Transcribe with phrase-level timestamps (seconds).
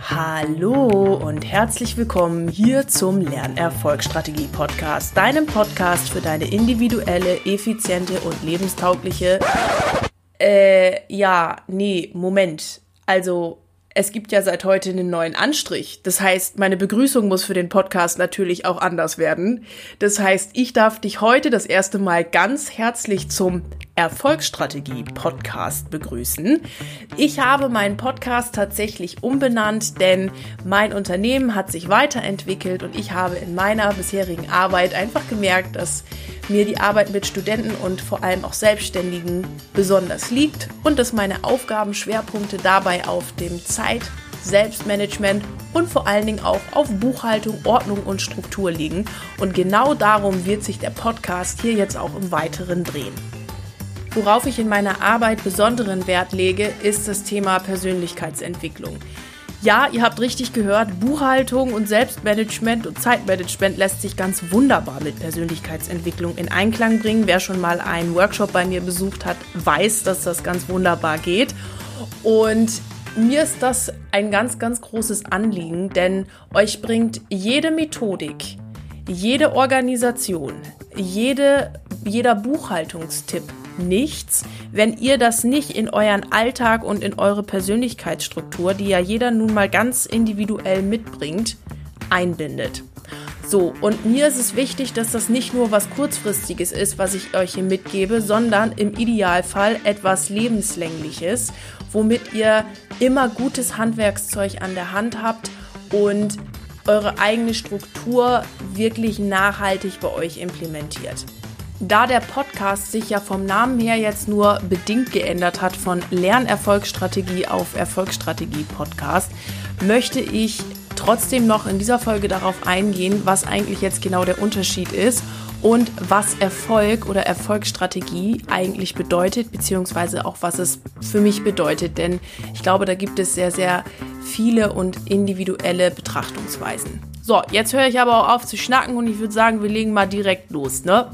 [0.00, 8.42] Hallo und herzlich willkommen hier zum Lernerfolgsstrategie Podcast, deinem Podcast für deine individuelle, effiziente und
[8.44, 9.40] lebenstaugliche.
[10.38, 12.80] Äh, ja, nee, Moment.
[13.06, 13.58] Also,
[13.94, 16.02] es gibt ja seit heute einen neuen Anstrich.
[16.04, 19.64] Das heißt, meine Begrüßung muss für den Podcast natürlich auch anders werden.
[19.98, 23.62] Das heißt, ich darf dich heute das erste Mal ganz herzlich zum
[23.98, 26.60] Erfolgsstrategie-Podcast begrüßen.
[27.16, 30.30] Ich habe meinen Podcast tatsächlich umbenannt, denn
[30.64, 36.04] mein Unternehmen hat sich weiterentwickelt und ich habe in meiner bisherigen Arbeit einfach gemerkt, dass
[36.48, 41.42] mir die Arbeit mit Studenten und vor allem auch Selbstständigen besonders liegt und dass meine
[41.42, 44.02] Aufgabenschwerpunkte dabei auf dem Zeit,
[44.44, 49.06] Selbstmanagement und vor allen Dingen auch auf Buchhaltung, Ordnung und Struktur liegen.
[49.40, 53.37] Und genau darum wird sich der Podcast hier jetzt auch im Weiteren drehen.
[54.18, 58.96] Worauf ich in meiner Arbeit besonderen Wert lege, ist das Thema Persönlichkeitsentwicklung.
[59.62, 65.20] Ja, ihr habt richtig gehört, Buchhaltung und Selbstmanagement und Zeitmanagement lässt sich ganz wunderbar mit
[65.20, 67.28] Persönlichkeitsentwicklung in Einklang bringen.
[67.28, 71.54] Wer schon mal einen Workshop bei mir besucht hat, weiß, dass das ganz wunderbar geht.
[72.24, 72.72] Und
[73.16, 78.56] mir ist das ein ganz, ganz großes Anliegen, denn euch bringt jede Methodik,
[79.06, 80.54] jede Organisation,
[80.96, 81.72] jede,
[82.04, 83.44] jeder Buchhaltungstipp
[83.78, 89.30] nichts, wenn ihr das nicht in euren Alltag und in eure Persönlichkeitsstruktur, die ja jeder
[89.30, 91.56] nun mal ganz individuell mitbringt,
[92.10, 92.82] einbindet.
[93.46, 97.34] So, und mir ist es wichtig, dass das nicht nur was kurzfristiges ist, was ich
[97.34, 101.54] euch hier mitgebe, sondern im Idealfall etwas lebenslängliches,
[101.90, 102.66] womit ihr
[103.00, 105.50] immer gutes Handwerkszeug an der Hand habt
[105.92, 106.36] und
[106.86, 108.42] eure eigene Struktur
[108.74, 111.24] wirklich nachhaltig bei euch implementiert.
[111.80, 117.46] Da der Podcast sich ja vom Namen her jetzt nur bedingt geändert hat von Lernerfolgsstrategie
[117.46, 119.30] auf Erfolgsstrategie Podcast,
[119.84, 120.60] möchte ich
[120.96, 125.22] trotzdem noch in dieser Folge darauf eingehen, was eigentlich jetzt genau der Unterschied ist
[125.62, 131.96] und was Erfolg oder Erfolgsstrategie eigentlich bedeutet, beziehungsweise auch was es für mich bedeutet.
[131.96, 132.18] Denn
[132.54, 133.84] ich glaube, da gibt es sehr, sehr
[134.24, 137.00] viele und individuelle Betrachtungsweisen.
[137.22, 139.92] So, jetzt höre ich aber auch auf zu schnacken und ich würde sagen, wir legen
[139.92, 141.08] mal direkt los, ne?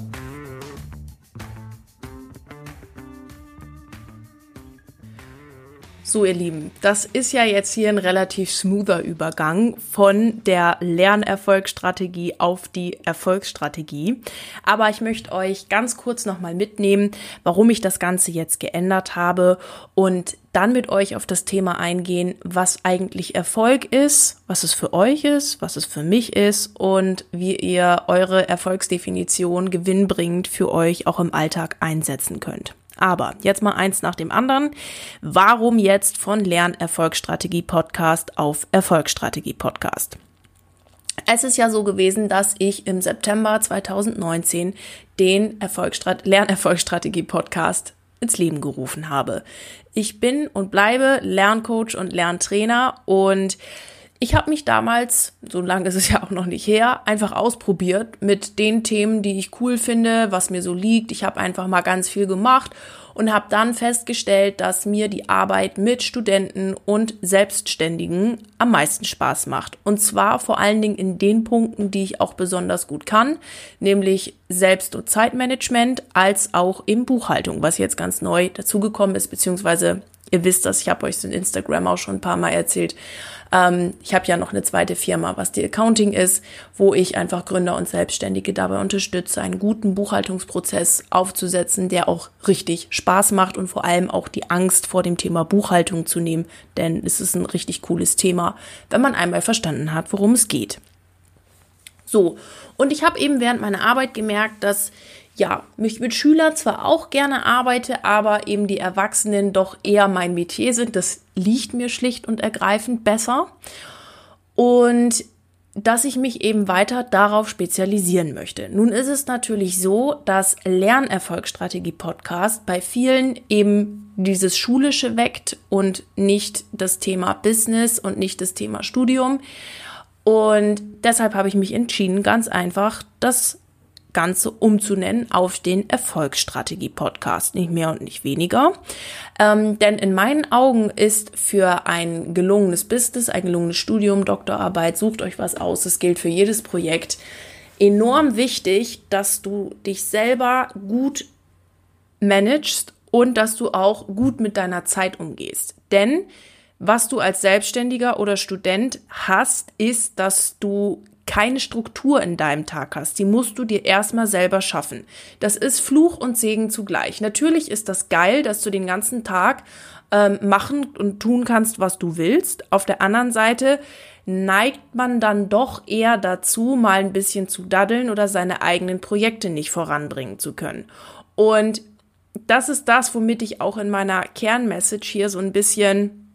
[6.15, 12.39] So, ihr Lieben, das ist ja jetzt hier ein relativ smoother Übergang von der Lernerfolgsstrategie
[12.39, 14.23] auf die Erfolgsstrategie.
[14.63, 17.11] Aber ich möchte euch ganz kurz nochmal mitnehmen,
[17.43, 19.59] warum ich das Ganze jetzt geändert habe
[19.97, 24.93] und dann mit euch auf das Thema eingehen, was eigentlich Erfolg ist, was es für
[24.93, 31.09] euch ist, was es für mich ist und wie ihr eure Erfolgsdefinition gewinnbringend für euch
[31.09, 32.77] auch im Alltag einsetzen könnt.
[32.97, 34.71] Aber jetzt mal eins nach dem anderen.
[35.21, 40.19] Warum jetzt von Lernerfolgsstrategie Podcast auf Erfolgsstrategie Podcast?
[41.27, 44.75] Es ist ja so gewesen, dass ich im September 2019
[45.19, 49.43] den Erfolgsstrat Lernerfolgsstrategie Podcast ins Leben gerufen habe.
[49.93, 53.59] Ich bin und bleibe Lerncoach und Lerntrainer und
[54.21, 58.21] ich habe mich damals, so lange ist es ja auch noch nicht her, einfach ausprobiert
[58.21, 61.13] mit den Themen, die ich cool finde, was mir so liegt.
[61.13, 62.73] Ich habe einfach mal ganz viel gemacht
[63.15, 69.47] und habe dann festgestellt, dass mir die Arbeit mit Studenten und Selbstständigen am meisten Spaß
[69.47, 69.79] macht.
[69.85, 73.39] Und zwar vor allen Dingen in den Punkten, die ich auch besonders gut kann,
[73.79, 80.03] nämlich Selbst- und Zeitmanagement als auch in Buchhaltung, was jetzt ganz neu dazugekommen ist, beziehungsweise
[80.31, 82.97] ihr wisst das, ich habe euch in Instagram auch schon ein paar Mal erzählt.
[83.55, 86.45] Ähm, ich habe ja noch eine zweite Firma, was die Accounting ist,
[86.77, 92.89] wo ich einfach Gründer und Selbstständige dabei unterstütze, einen guten Buchhaltungsprozess aufzusetzen, der auch richtig
[92.91, 97.03] Spaß macht und vor allem auch die Angst vor dem Thema Buchhaltung zu nehmen, denn
[97.07, 98.57] es ist ein richtig cooles Thema,
[98.91, 100.81] wenn man einmal verstanden hat, worum es geht.
[102.05, 102.37] So,
[102.77, 104.91] und ich habe eben während meiner Arbeit gemerkt, dass
[105.37, 110.35] ja, mich mit Schülern zwar auch gerne arbeite, aber eben die Erwachsenen doch eher mein
[110.35, 110.95] Metier sind.
[110.97, 113.49] Das liegt mir schlicht und ergreifend besser.
[114.55, 115.25] Und
[115.75, 118.69] dass ich mich eben weiter darauf spezialisieren möchte.
[118.69, 126.05] Nun ist es natürlich so, dass Lernerfolgsstrategie Podcast bei vielen eben dieses Schulische weckt und
[126.15, 129.41] nicht das Thema Business und nicht das Thema Studium.
[130.23, 133.59] Und deshalb habe ich mich entschieden, ganz einfach das
[134.15, 137.55] Ganze umzunennen auf den Erfolgsstrategie-Podcast.
[137.55, 138.73] Nicht mehr und nicht weniger.
[139.39, 145.21] Ähm, denn in meinen Augen ist für ein gelungenes Business, ein gelungenes Studium, Doktorarbeit, sucht
[145.21, 145.83] euch was aus.
[145.83, 147.19] Das gilt für jedes Projekt.
[147.79, 151.27] Enorm wichtig, dass du dich selber gut
[152.21, 155.75] managst und dass du auch gut mit deiner Zeit umgehst.
[155.93, 156.25] Denn
[156.79, 162.97] was du als Selbstständiger oder Student hast, ist, dass du keine Struktur in deinem Tag
[162.97, 163.19] hast.
[163.19, 165.05] Die musst du dir erstmal selber schaffen.
[165.41, 167.21] Das ist Fluch und Segen zugleich.
[167.21, 169.65] Natürlich ist das geil, dass du den ganzen Tag
[170.11, 172.71] ähm, machen und tun kannst, was du willst.
[172.73, 173.81] Auf der anderen Seite
[174.27, 179.51] neigt man dann doch eher dazu, mal ein bisschen zu daddeln oder seine eigenen Projekte
[179.51, 180.87] nicht voranbringen zu können.
[181.35, 181.83] Und
[182.47, 186.31] das ist das, womit ich auch in meiner Kernmessage hier so ein bisschen,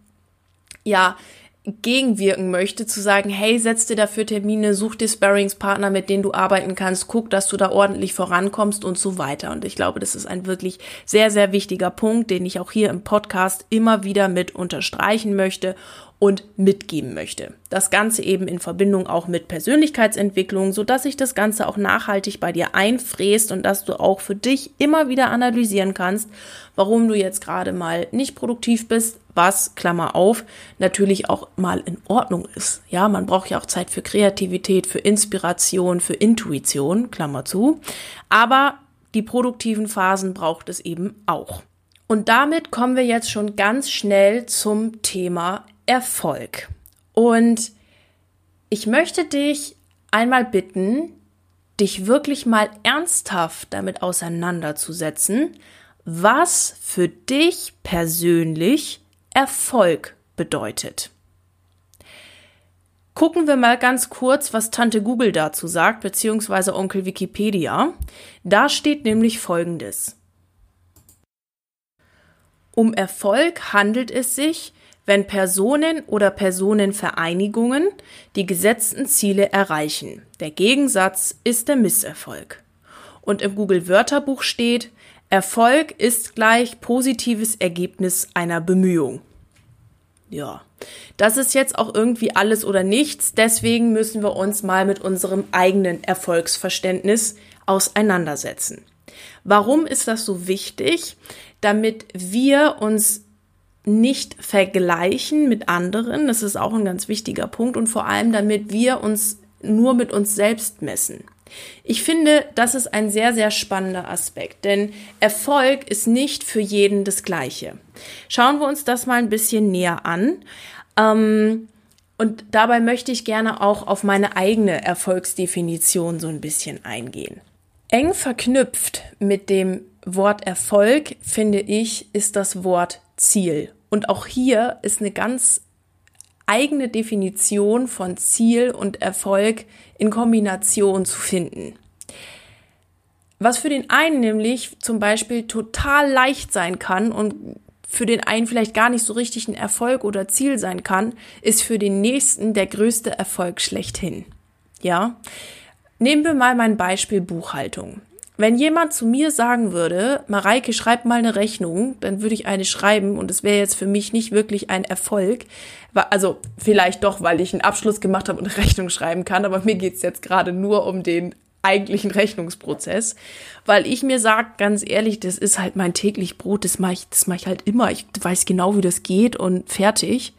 [0.84, 1.18] ja,
[1.66, 6.34] gegenwirken möchte, zu sagen, hey, setz dir dafür Termine, such dir Sparringspartner, mit denen du
[6.34, 9.52] arbeiten kannst, guck, dass du da ordentlich vorankommst und so weiter.
[9.52, 12.90] Und ich glaube, das ist ein wirklich sehr, sehr wichtiger Punkt, den ich auch hier
[12.90, 15.76] im Podcast immer wieder mit unterstreichen möchte
[16.20, 17.54] und mitgeben möchte.
[17.70, 22.42] Das Ganze eben in Verbindung auch mit Persönlichkeitsentwicklung, so dass sich das Ganze auch nachhaltig
[22.42, 26.30] bei dir einfräst und dass du auch für dich immer wieder analysieren kannst,
[26.76, 30.44] warum du jetzt gerade mal nicht produktiv bist, was, Klammer auf,
[30.78, 32.82] natürlich auch mal in Ordnung ist.
[32.90, 37.80] Ja, man braucht ja auch Zeit für Kreativität, für Inspiration, für Intuition, Klammer zu.
[38.28, 38.80] Aber
[39.14, 41.64] die produktiven Phasen braucht es eben auch.
[42.08, 46.70] Und damit kommen wir jetzt schon ganz schnell zum Thema Erfolg.
[47.14, 47.72] Und
[48.70, 49.76] ich möchte dich
[50.12, 51.14] einmal bitten,
[51.80, 55.58] dich wirklich mal ernsthaft damit auseinanderzusetzen,
[56.06, 59.02] was für dich persönlich
[59.34, 61.10] Erfolg bedeutet.
[63.16, 67.94] Gucken wir mal ganz kurz, was Tante Google dazu sagt, beziehungsweise Onkel Wikipedia.
[68.44, 70.18] Da steht nämlich Folgendes.
[72.76, 74.72] Um Erfolg handelt es sich,
[75.10, 77.90] wenn Personen oder Personenvereinigungen
[78.36, 80.22] die gesetzten Ziele erreichen.
[80.40, 82.62] Der Gegensatz ist der Misserfolg.
[83.22, 84.92] Und im Google Wörterbuch steht,
[85.32, 89.22] Erfolg ist gleich positives Ergebnis einer Bemühung.
[90.30, 90.62] Ja,
[91.18, 93.34] das ist jetzt auch irgendwie alles oder nichts.
[93.34, 97.36] Deswegen müssen wir uns mal mit unserem eigenen Erfolgsverständnis
[97.66, 98.86] auseinandersetzen.
[99.44, 101.18] Warum ist das so wichtig?
[101.62, 103.24] Damit wir uns
[103.86, 106.28] nicht vergleichen mit anderen.
[106.28, 107.78] Das ist auch ein ganz wichtiger Punkt.
[107.78, 111.24] Und vor allem, damit wir uns nur mit uns selbst messen.
[111.84, 117.04] Ich finde, das ist ein sehr, sehr spannender Aspekt, denn Erfolg ist nicht für jeden
[117.04, 117.78] das gleiche.
[118.28, 120.44] Schauen wir uns das mal ein bisschen näher an.
[120.96, 121.68] Ähm,
[122.18, 127.40] und dabei möchte ich gerne auch auf meine eigene Erfolgsdefinition so ein bisschen eingehen.
[127.88, 133.74] Eng verknüpft mit dem Wort Erfolg, finde ich, ist das Wort Ziel.
[133.90, 135.62] Und auch hier ist eine ganz
[136.46, 139.66] eigene Definition von Ziel und Erfolg
[139.98, 141.76] in Kombination zu finden.
[143.38, 148.48] Was für den einen nämlich zum Beispiel total leicht sein kann und für den einen
[148.48, 152.54] vielleicht gar nicht so richtig ein Erfolg oder Ziel sein kann, ist für den nächsten
[152.54, 154.26] der größte Erfolg schlechthin.
[154.82, 155.20] Ja?
[155.98, 158.02] Nehmen wir mal mein Beispiel Buchhaltung.
[158.40, 162.64] Wenn jemand zu mir sagen würde, Mareike, schreib mal eine Rechnung, dann würde ich eine
[162.64, 165.44] schreiben und es wäre jetzt für mich nicht wirklich ein Erfolg.
[165.94, 169.60] Also vielleicht doch, weil ich einen Abschluss gemacht habe und eine Rechnung schreiben kann, aber
[169.66, 173.18] mir geht's jetzt gerade nur um den eigentlichen Rechnungsprozess,
[173.66, 177.10] weil ich mir sage, ganz ehrlich, das ist halt mein täglich Brot, das mache ich,
[177.10, 177.92] das mache ich halt immer.
[177.92, 180.32] Ich weiß genau, wie das geht und fertig.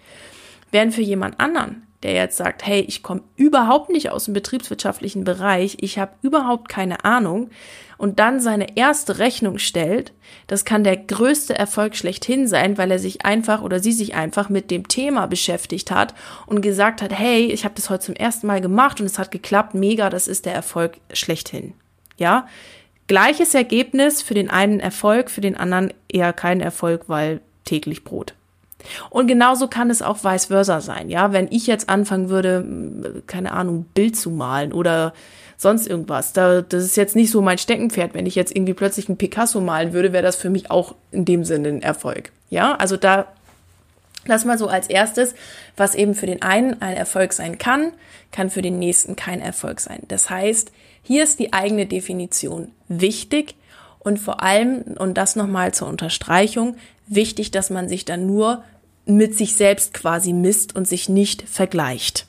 [0.71, 5.25] Während für jemand anderen der jetzt sagt, hey, ich komme überhaupt nicht aus dem betriebswirtschaftlichen
[5.25, 7.51] Bereich, ich habe überhaupt keine Ahnung
[7.99, 10.13] und dann seine erste Rechnung stellt,
[10.47, 14.49] das kann der größte Erfolg schlechthin sein, weil er sich einfach oder sie sich einfach
[14.49, 16.15] mit dem Thema beschäftigt hat
[16.47, 19.31] und gesagt hat, hey, ich habe das heute zum ersten Mal gemacht und es hat
[19.31, 21.75] geklappt, mega, das ist der Erfolg schlechthin.
[22.17, 22.47] Ja?
[23.07, 28.35] Gleiches Ergebnis für den einen Erfolg, für den anderen eher kein Erfolg, weil täglich Brot.
[29.11, 31.33] Und genauso kann es auch vice versa sein, ja.
[31.33, 35.13] Wenn ich jetzt anfangen würde, keine Ahnung, Bild zu malen oder
[35.57, 38.15] sonst irgendwas, da, das ist jetzt nicht so mein Steckenpferd.
[38.15, 41.25] Wenn ich jetzt irgendwie plötzlich ein Picasso malen würde, wäre das für mich auch in
[41.25, 42.33] dem Sinne ein Erfolg.
[42.49, 43.27] Ja, also da
[44.27, 45.35] das mal so als erstes,
[45.77, 47.93] was eben für den einen ein Erfolg sein kann,
[48.33, 50.03] kann für den nächsten kein Erfolg sein.
[50.09, 50.73] Das heißt,
[51.03, 53.55] hier ist die eigene Definition wichtig
[53.99, 56.77] und vor allem, und das nochmal zur Unterstreichung,
[57.11, 58.65] wichtig, dass man sich dann nur
[59.05, 62.27] mit sich selbst quasi misst und sich nicht vergleicht.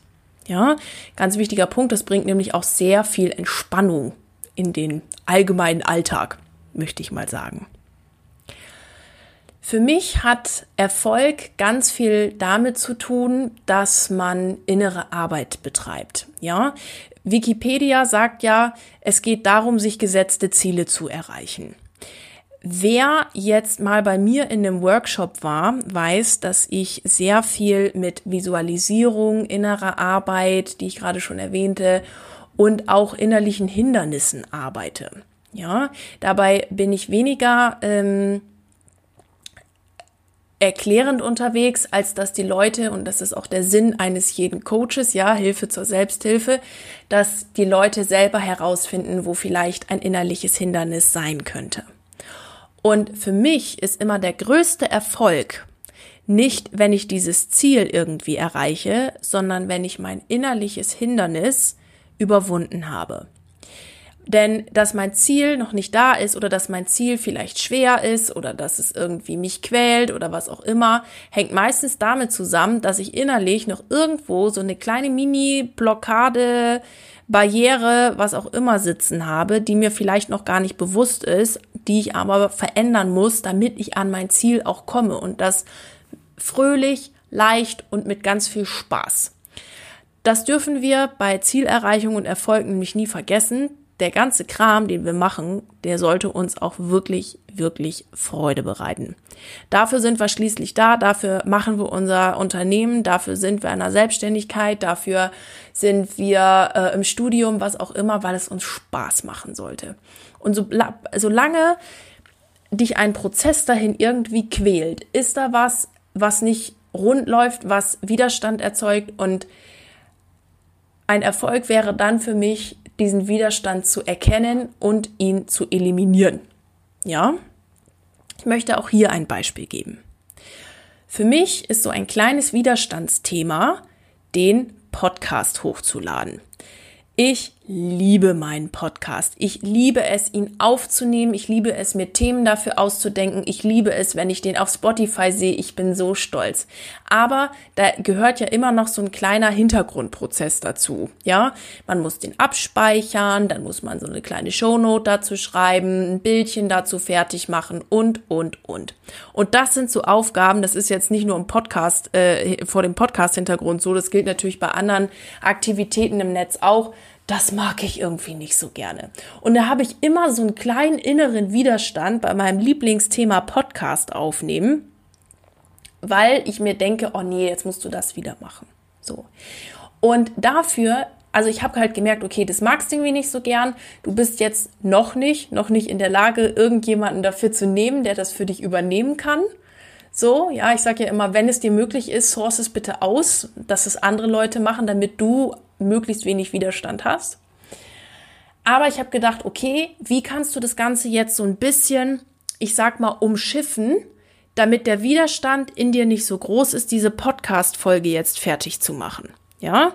[0.47, 0.75] Ja,
[1.15, 4.13] ganz wichtiger Punkt, das bringt nämlich auch sehr viel Entspannung
[4.55, 6.39] in den allgemeinen Alltag,
[6.73, 7.67] möchte ich mal sagen.
[9.61, 16.27] Für mich hat Erfolg ganz viel damit zu tun, dass man innere Arbeit betreibt.
[16.41, 16.73] Ja,
[17.23, 21.75] Wikipedia sagt ja, es geht darum, sich gesetzte Ziele zu erreichen.
[22.63, 28.21] Wer jetzt mal bei mir in einem Workshop war, weiß, dass ich sehr viel mit
[28.25, 32.03] Visualisierung, innerer Arbeit, die ich gerade schon erwähnte,
[32.57, 35.09] und auch innerlichen Hindernissen arbeite.
[35.53, 35.89] Ja,
[36.19, 38.41] dabei bin ich weniger ähm,
[40.59, 45.15] erklärend unterwegs, als dass die Leute, und das ist auch der Sinn eines jeden Coaches,
[45.15, 46.61] ja, Hilfe zur Selbsthilfe,
[47.09, 51.83] dass die Leute selber herausfinden, wo vielleicht ein innerliches Hindernis sein könnte.
[52.81, 55.67] Und für mich ist immer der größte Erfolg
[56.27, 61.77] nicht, wenn ich dieses Ziel irgendwie erreiche, sondern wenn ich mein innerliches Hindernis
[62.17, 63.27] überwunden habe.
[64.27, 68.35] Denn dass mein Ziel noch nicht da ist oder dass mein Ziel vielleicht schwer ist
[68.35, 72.99] oder dass es irgendwie mich quält oder was auch immer, hängt meistens damit zusammen, dass
[72.99, 76.81] ich innerlich noch irgendwo so eine kleine Mini-Blockade,
[77.27, 81.99] Barriere, was auch immer sitzen habe, die mir vielleicht noch gar nicht bewusst ist, die
[81.99, 85.65] ich aber verändern muss, damit ich an mein Ziel auch komme und das
[86.37, 89.33] fröhlich, leicht und mit ganz viel Spaß.
[90.23, 93.71] Das dürfen wir bei Zielerreichung und Erfolg nämlich nie vergessen.
[93.99, 99.15] Der ganze Kram, den wir machen, der sollte uns auch wirklich, wirklich Freude bereiten.
[99.69, 103.91] Dafür sind wir schließlich da, dafür machen wir unser Unternehmen, dafür sind wir in der
[103.91, 105.31] Selbstständigkeit, dafür
[105.73, 109.95] sind wir äh, im Studium, was auch immer, weil es uns Spaß machen sollte.
[110.41, 110.67] Und so,
[111.15, 111.77] solange
[112.71, 118.61] dich ein Prozess dahin irgendwie quält, ist da was, was nicht rund läuft, was Widerstand
[118.61, 119.47] erzeugt und
[121.07, 126.39] ein Erfolg wäre dann für mich, diesen Widerstand zu erkennen und ihn zu eliminieren.
[127.03, 127.33] Ja?
[128.37, 129.99] Ich möchte auch hier ein Beispiel geben.
[131.07, 133.81] Für mich ist so ein kleines Widerstandsthema,
[134.35, 136.39] den Podcast hochzuladen.
[137.17, 139.33] Ich liebe meinen Podcast.
[139.37, 141.33] Ich liebe es, ihn aufzunehmen.
[141.33, 143.43] Ich liebe es, mir Themen dafür auszudenken.
[143.45, 145.53] Ich liebe es, wenn ich den auf Spotify sehe.
[145.53, 146.67] Ich bin so stolz.
[147.09, 151.09] Aber da gehört ja immer noch so ein kleiner Hintergrundprozess dazu.
[151.23, 151.53] Ja,
[151.87, 156.67] man muss den abspeichern, dann muss man so eine kleine Shownote dazu schreiben, ein Bildchen
[156.67, 158.95] dazu fertig machen und, und, und.
[159.31, 160.61] Und das sind so Aufgaben.
[160.61, 163.93] Das ist jetzt nicht nur im Podcast, äh, vor dem Podcast-Hintergrund so.
[163.93, 165.07] Das gilt natürlich bei anderen
[165.41, 166.93] Aktivitäten im Netz auch
[167.31, 169.09] das mag ich irgendwie nicht so gerne.
[169.39, 174.91] Und da habe ich immer so einen kleinen inneren Widerstand bei meinem Lieblingsthema Podcast aufnehmen,
[176.01, 178.67] weil ich mir denke, oh nee, jetzt musst du das wieder machen.
[178.99, 179.23] So.
[180.01, 183.75] Und dafür, also ich habe halt gemerkt, okay, das magst du irgendwie nicht so gern.
[184.03, 188.13] Du bist jetzt noch nicht, noch nicht in der Lage, irgendjemanden dafür zu nehmen, der
[188.13, 189.39] das für dich übernehmen kann.
[190.11, 193.47] So, ja, ich sage ja immer, wenn es dir möglich ist, source es bitte aus,
[193.55, 197.39] dass es andere Leute machen, damit du möglichst wenig Widerstand hast.
[198.63, 202.21] Aber ich habe gedacht, okay, wie kannst du das Ganze jetzt so ein bisschen,
[202.59, 203.97] ich sag mal, umschiffen,
[204.55, 209.29] damit der Widerstand in dir nicht so groß ist, diese Podcast-Folge jetzt fertig zu machen.
[209.59, 209.93] Ja.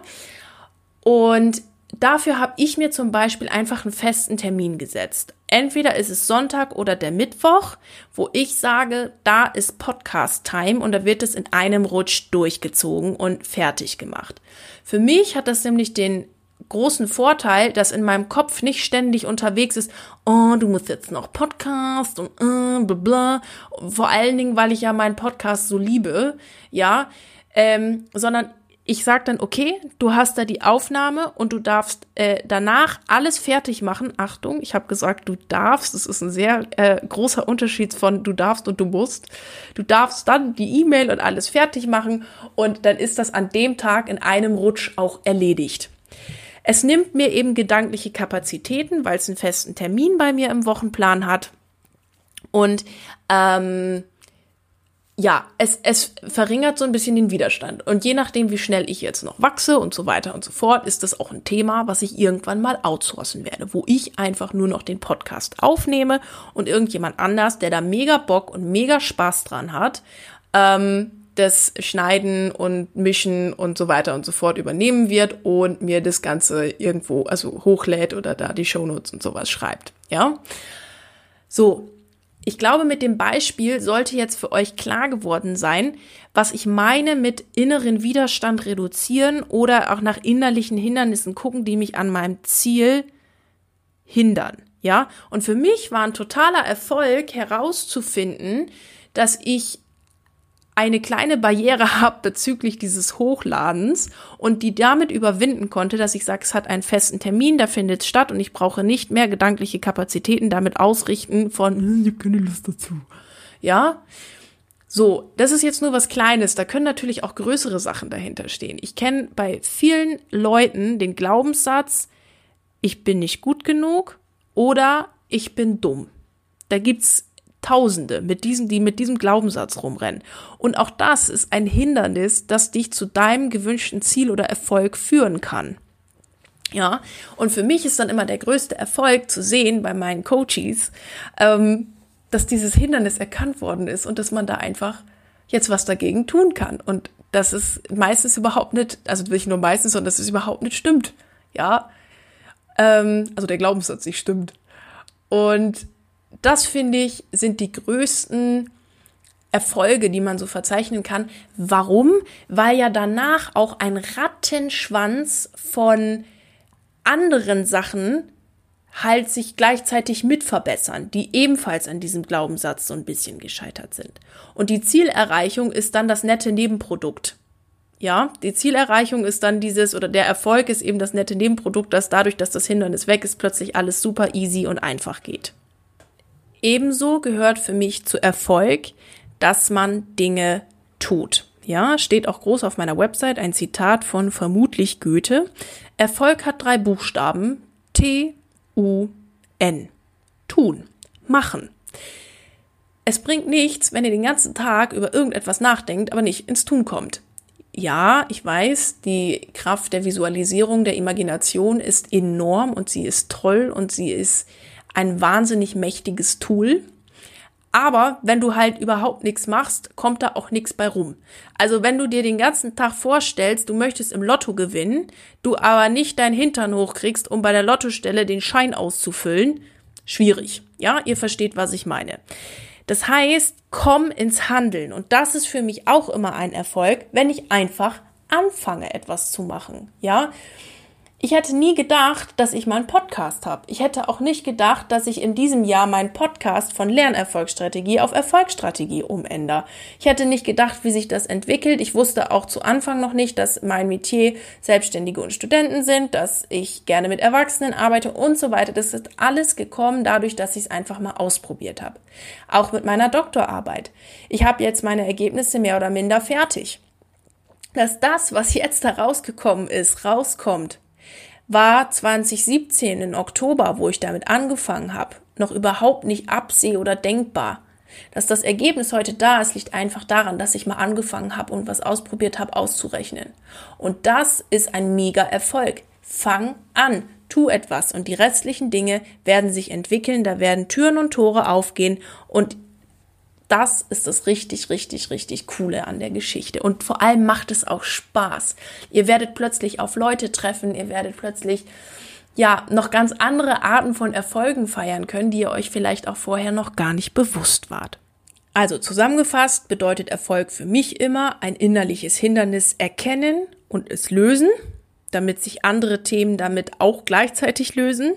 [1.03, 1.63] Und
[1.93, 5.35] dafür habe ich mir zum Beispiel einfach einen festen Termin gesetzt.
[5.49, 7.77] Entweder ist es Sonntag oder der Mittwoch,
[8.15, 13.47] wo ich sage, da ist Podcast-Time und da wird es in einem Rutsch durchgezogen und
[13.47, 14.41] fertig gemacht.
[14.83, 16.27] Für mich hat das nämlich den
[16.69, 19.91] großen Vorteil, dass in meinem Kopf nicht ständig unterwegs ist,
[20.25, 23.43] oh, du musst jetzt noch Podcast und äh, bla bla.
[23.89, 26.39] Vor allen Dingen, weil ich ja meinen Podcast so liebe,
[26.71, 27.09] ja,
[27.55, 28.51] ähm, sondern
[28.89, 33.37] ich sag dann, okay, du hast da die Aufnahme und du darfst äh, danach alles
[33.37, 34.13] fertig machen.
[34.17, 35.93] Achtung, ich habe gesagt, du darfst.
[35.95, 39.29] Das ist ein sehr äh, großer Unterschied von du darfst und du musst.
[39.75, 43.77] Du darfst dann die E-Mail und alles fertig machen und dann ist das an dem
[43.77, 45.91] Tag in einem Rutsch auch erledigt.
[46.63, 51.27] Es nimmt mir eben gedankliche Kapazitäten, weil es einen festen Termin bei mir im Wochenplan
[51.27, 51.51] hat.
[52.53, 52.85] Und
[53.29, 54.05] ähm,
[55.19, 57.87] ja, es, es verringert so ein bisschen den Widerstand.
[57.87, 60.87] Und je nachdem, wie schnell ich jetzt noch wachse und so weiter und so fort,
[60.87, 64.69] ist das auch ein Thema, was ich irgendwann mal outsourcen werde, wo ich einfach nur
[64.69, 66.21] noch den Podcast aufnehme
[66.53, 70.03] und irgendjemand anders, der da mega Bock und mega Spaß dran hat,
[70.53, 76.03] ähm, das Schneiden und Mischen und so weiter und so fort übernehmen wird und mir
[76.03, 79.93] das Ganze irgendwo, also hochlädt oder da die Shownotes und sowas schreibt.
[80.11, 80.39] Ja.
[81.49, 81.89] So,
[82.49, 85.97] ich glaube, mit dem Beispiel sollte jetzt für euch klar geworden sein,
[86.33, 91.97] was ich meine mit inneren Widerstand reduzieren oder auch nach innerlichen Hindernissen gucken, die mich
[91.97, 93.03] an meinem Ziel
[94.05, 94.63] hindern.
[94.81, 98.71] Ja, und für mich war ein totaler Erfolg herauszufinden,
[99.13, 99.81] dass ich
[100.77, 103.99] eine kleine Barriere habe bezüglich dieses Hochladen
[104.39, 108.03] und die damit überwinden konnte, dass ich sage, es hat einen festen Termin, da findet
[108.03, 112.19] es statt und ich brauche nicht mehr gedankliche Kapazitäten damit ausrichten von, hm, ich habe
[112.19, 113.01] keine Lust dazu.
[113.61, 114.03] Ja,
[114.87, 116.55] so, das ist jetzt nur was Kleines.
[116.55, 118.79] Da können natürlich auch größere Sachen dahinter stehen.
[118.81, 122.09] Ich kenne bei vielen Leuten den Glaubenssatz,
[122.83, 124.19] ich bin nicht gut genug
[124.55, 126.09] oder ich bin dumm.
[126.69, 127.26] Da gibt's
[127.67, 130.23] Tausende, mit diesen, die mit diesem Glaubenssatz rumrennen.
[130.57, 135.41] Und auch das ist ein Hindernis, das dich zu deinem gewünschten Ziel oder Erfolg führen
[135.41, 135.77] kann.
[136.71, 137.01] Ja,
[137.35, 140.93] und für mich ist dann immer der größte Erfolg zu sehen bei meinen Coaches,
[141.41, 141.89] ähm,
[142.31, 145.03] dass dieses Hindernis erkannt worden ist und dass man da einfach
[145.49, 146.81] jetzt was dagegen tun kann.
[146.81, 150.77] Und das ist meistens überhaupt nicht, also nicht nur meistens, sondern dass es überhaupt nicht
[150.77, 151.15] stimmt.
[151.53, 151.91] Ja,
[152.79, 154.53] ähm, also der Glaubenssatz nicht stimmt.
[155.29, 155.89] Und
[156.43, 158.71] das finde ich, sind die größten
[159.53, 161.31] Erfolge, die man so verzeichnen kann.
[161.57, 162.13] Warum?
[162.49, 166.25] Weil ja danach auch ein Rattenschwanz von
[167.05, 168.31] anderen Sachen
[169.03, 174.21] halt sich gleichzeitig mit verbessern, die ebenfalls an diesem Glaubenssatz so ein bisschen gescheitert sind.
[174.55, 177.37] Und die Zielerreichung ist dann das nette Nebenprodukt.
[177.99, 182.09] Ja, die Zielerreichung ist dann dieses oder der Erfolg ist eben das nette Nebenprodukt, dass
[182.09, 185.55] dadurch, dass das Hindernis weg ist, plötzlich alles super easy und einfach geht.
[186.63, 188.89] Ebenso gehört für mich zu Erfolg,
[189.39, 190.63] dass man Dinge
[190.99, 191.47] tut.
[191.65, 195.51] Ja, steht auch groß auf meiner Website ein Zitat von vermutlich Goethe.
[195.97, 197.63] Erfolg hat drei Buchstaben.
[197.93, 198.35] T,
[198.77, 199.09] U,
[199.59, 199.89] N.
[200.49, 200.85] Tun.
[201.27, 201.71] Machen.
[203.05, 206.85] Es bringt nichts, wenn ihr den ganzen Tag über irgendetwas nachdenkt, aber nicht ins Tun
[206.85, 207.21] kommt.
[207.75, 213.71] Ja, ich weiß, die Kraft der Visualisierung, der Imagination ist enorm und sie ist toll
[213.75, 214.49] und sie ist
[214.97, 216.83] ein wahnsinnig mächtiges Tool.
[217.71, 221.17] Aber wenn du halt überhaupt nichts machst, kommt da auch nichts bei rum.
[221.59, 225.09] Also wenn du dir den ganzen Tag vorstellst, du möchtest im Lotto gewinnen,
[225.43, 229.61] du aber nicht dein Hintern hochkriegst, um bei der Lottostelle den Schein auszufüllen,
[230.07, 230.63] schwierig.
[230.79, 232.19] Ja, ihr versteht, was ich meine.
[232.87, 234.95] Das heißt, komm ins Handeln.
[234.95, 239.43] Und das ist für mich auch immer ein Erfolg, wenn ich einfach anfange, etwas zu
[239.43, 239.93] machen.
[240.01, 240.33] Ja,
[241.19, 243.63] ich hätte nie gedacht, dass ich mal einen Podcast habe.
[243.69, 248.13] Ich hätte auch nicht gedacht, dass ich in diesem Jahr meinen Podcast von Lernerfolgsstrategie auf
[248.13, 249.65] Erfolgsstrategie umändere.
[249.99, 251.81] Ich hätte nicht gedacht, wie sich das entwickelt.
[251.81, 256.45] Ich wusste auch zu Anfang noch nicht, dass mein Metier Selbstständige und Studenten sind, dass
[256.51, 258.73] ich gerne mit Erwachsenen arbeite und so weiter.
[258.73, 261.99] Das ist alles gekommen dadurch, dass ich es einfach mal ausprobiert habe.
[262.47, 263.91] Auch mit meiner Doktorarbeit.
[264.29, 266.79] Ich habe jetzt meine Ergebnisse mehr oder minder fertig.
[267.73, 270.79] Dass das, was jetzt da rausgekommen ist, rauskommt,
[271.49, 277.63] war 2017 im Oktober, wo ich damit angefangen habe, noch überhaupt nicht abseh oder denkbar.
[278.11, 281.67] Dass das Ergebnis heute da ist, liegt einfach daran, dass ich mal angefangen habe und
[281.67, 283.33] was ausprobiert habe auszurechnen.
[283.79, 285.83] Und das ist ein mega Erfolg.
[286.03, 291.13] Fang an, tu etwas und die restlichen Dinge werden sich entwickeln, da werden Türen und
[291.13, 292.57] Tore aufgehen und
[293.49, 296.63] das ist das richtig, richtig, richtig coole an der Geschichte.
[296.63, 298.57] Und vor allem macht es auch Spaß.
[298.91, 301.65] Ihr werdet plötzlich auf Leute treffen, ihr werdet plötzlich
[302.35, 306.53] ja noch ganz andere Arten von Erfolgen feiern können, die ihr euch vielleicht auch vorher
[306.53, 307.99] noch gar nicht bewusst wart.
[308.53, 314.49] Also zusammengefasst bedeutet Erfolg für mich immer ein innerliches Hindernis erkennen und es lösen,
[315.11, 318.15] damit sich andere Themen damit auch gleichzeitig lösen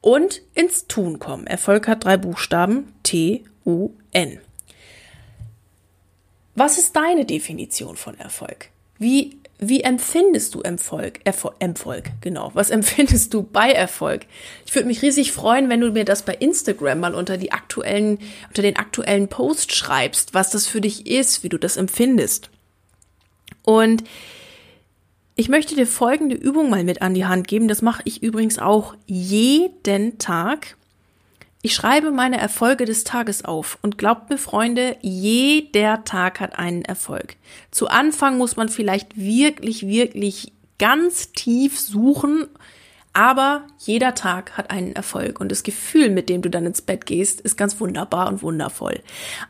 [0.00, 1.46] und ins Tun kommen.
[1.46, 4.38] Erfolg hat drei Buchstaben T U N.
[6.54, 8.68] Was ist deine Definition von Erfolg?
[8.98, 11.20] Wie, wie empfindest du Erfolg?
[11.24, 11.54] Erfolg?
[11.58, 12.50] Erfolg, genau.
[12.54, 14.26] Was empfindest du bei Erfolg?
[14.66, 18.18] Ich würde mich riesig freuen, wenn du mir das bei Instagram mal unter die aktuellen,
[18.48, 22.50] unter den aktuellen Post schreibst, was das für dich ist, wie du das empfindest.
[23.62, 24.04] Und
[25.34, 27.66] ich möchte dir folgende Übung mal mit an die Hand geben.
[27.66, 30.76] Das mache ich übrigens auch jeden Tag.
[31.64, 36.84] Ich schreibe meine Erfolge des Tages auf und glaubt mir, Freunde, jeder Tag hat einen
[36.84, 37.36] Erfolg.
[37.70, 42.48] Zu Anfang muss man vielleicht wirklich, wirklich ganz tief suchen,
[43.12, 47.06] aber jeder Tag hat einen Erfolg und das Gefühl, mit dem du dann ins Bett
[47.06, 49.00] gehst, ist ganz wunderbar und wundervoll.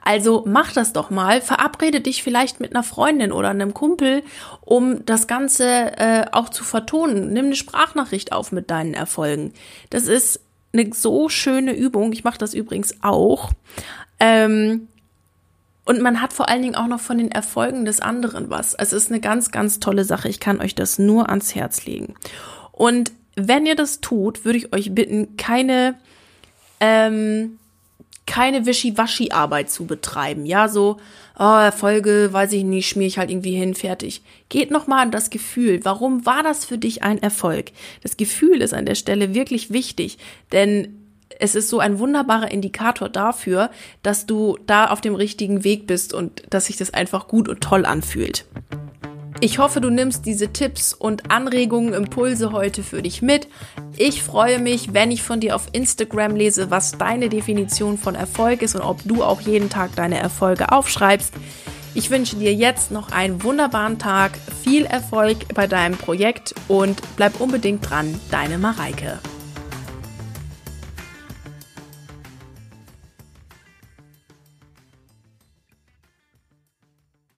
[0.04, 4.22] Also mach das doch mal, verabrede dich vielleicht mit einer Freundin oder einem Kumpel,
[4.60, 7.32] um das Ganze äh, auch zu vertonen.
[7.32, 9.54] Nimm eine Sprachnachricht auf mit deinen Erfolgen.
[9.88, 10.40] Das ist
[10.72, 12.12] eine so schöne Übung.
[12.12, 13.52] Ich mache das übrigens auch.
[14.20, 14.88] Ähm,
[15.84, 18.74] und man hat vor allen Dingen auch noch von den Erfolgen des anderen was.
[18.74, 20.28] Es ist eine ganz, ganz tolle Sache.
[20.28, 22.14] Ich kann euch das nur ans Herz legen.
[22.70, 25.96] Und wenn ihr das tut, würde ich euch bitten, keine,
[26.80, 27.58] ähm,
[28.26, 30.46] keine Wischiwaschi-Arbeit zu betreiben.
[30.46, 30.98] Ja, so,
[31.38, 34.22] oh, Erfolge, weiß ich nicht, schmier ich halt irgendwie hin, fertig.
[34.48, 35.80] Geht nochmal an das Gefühl.
[35.84, 37.72] Warum war das für dich ein Erfolg?
[38.02, 40.18] Das Gefühl ist an der Stelle wirklich wichtig,
[40.52, 40.98] denn
[41.38, 43.70] es ist so ein wunderbarer Indikator dafür,
[44.02, 47.60] dass du da auf dem richtigen Weg bist und dass sich das einfach gut und
[47.60, 48.44] toll anfühlt.
[49.44, 53.48] Ich hoffe, du nimmst diese Tipps und Anregungen, Impulse heute für dich mit.
[53.96, 58.62] Ich freue mich, wenn ich von dir auf Instagram lese, was deine Definition von Erfolg
[58.62, 61.34] ist und ob du auch jeden Tag deine Erfolge aufschreibst.
[61.92, 67.40] Ich wünsche dir jetzt noch einen wunderbaren Tag, viel Erfolg bei deinem Projekt und bleib
[67.40, 69.18] unbedingt dran, deine Mareike.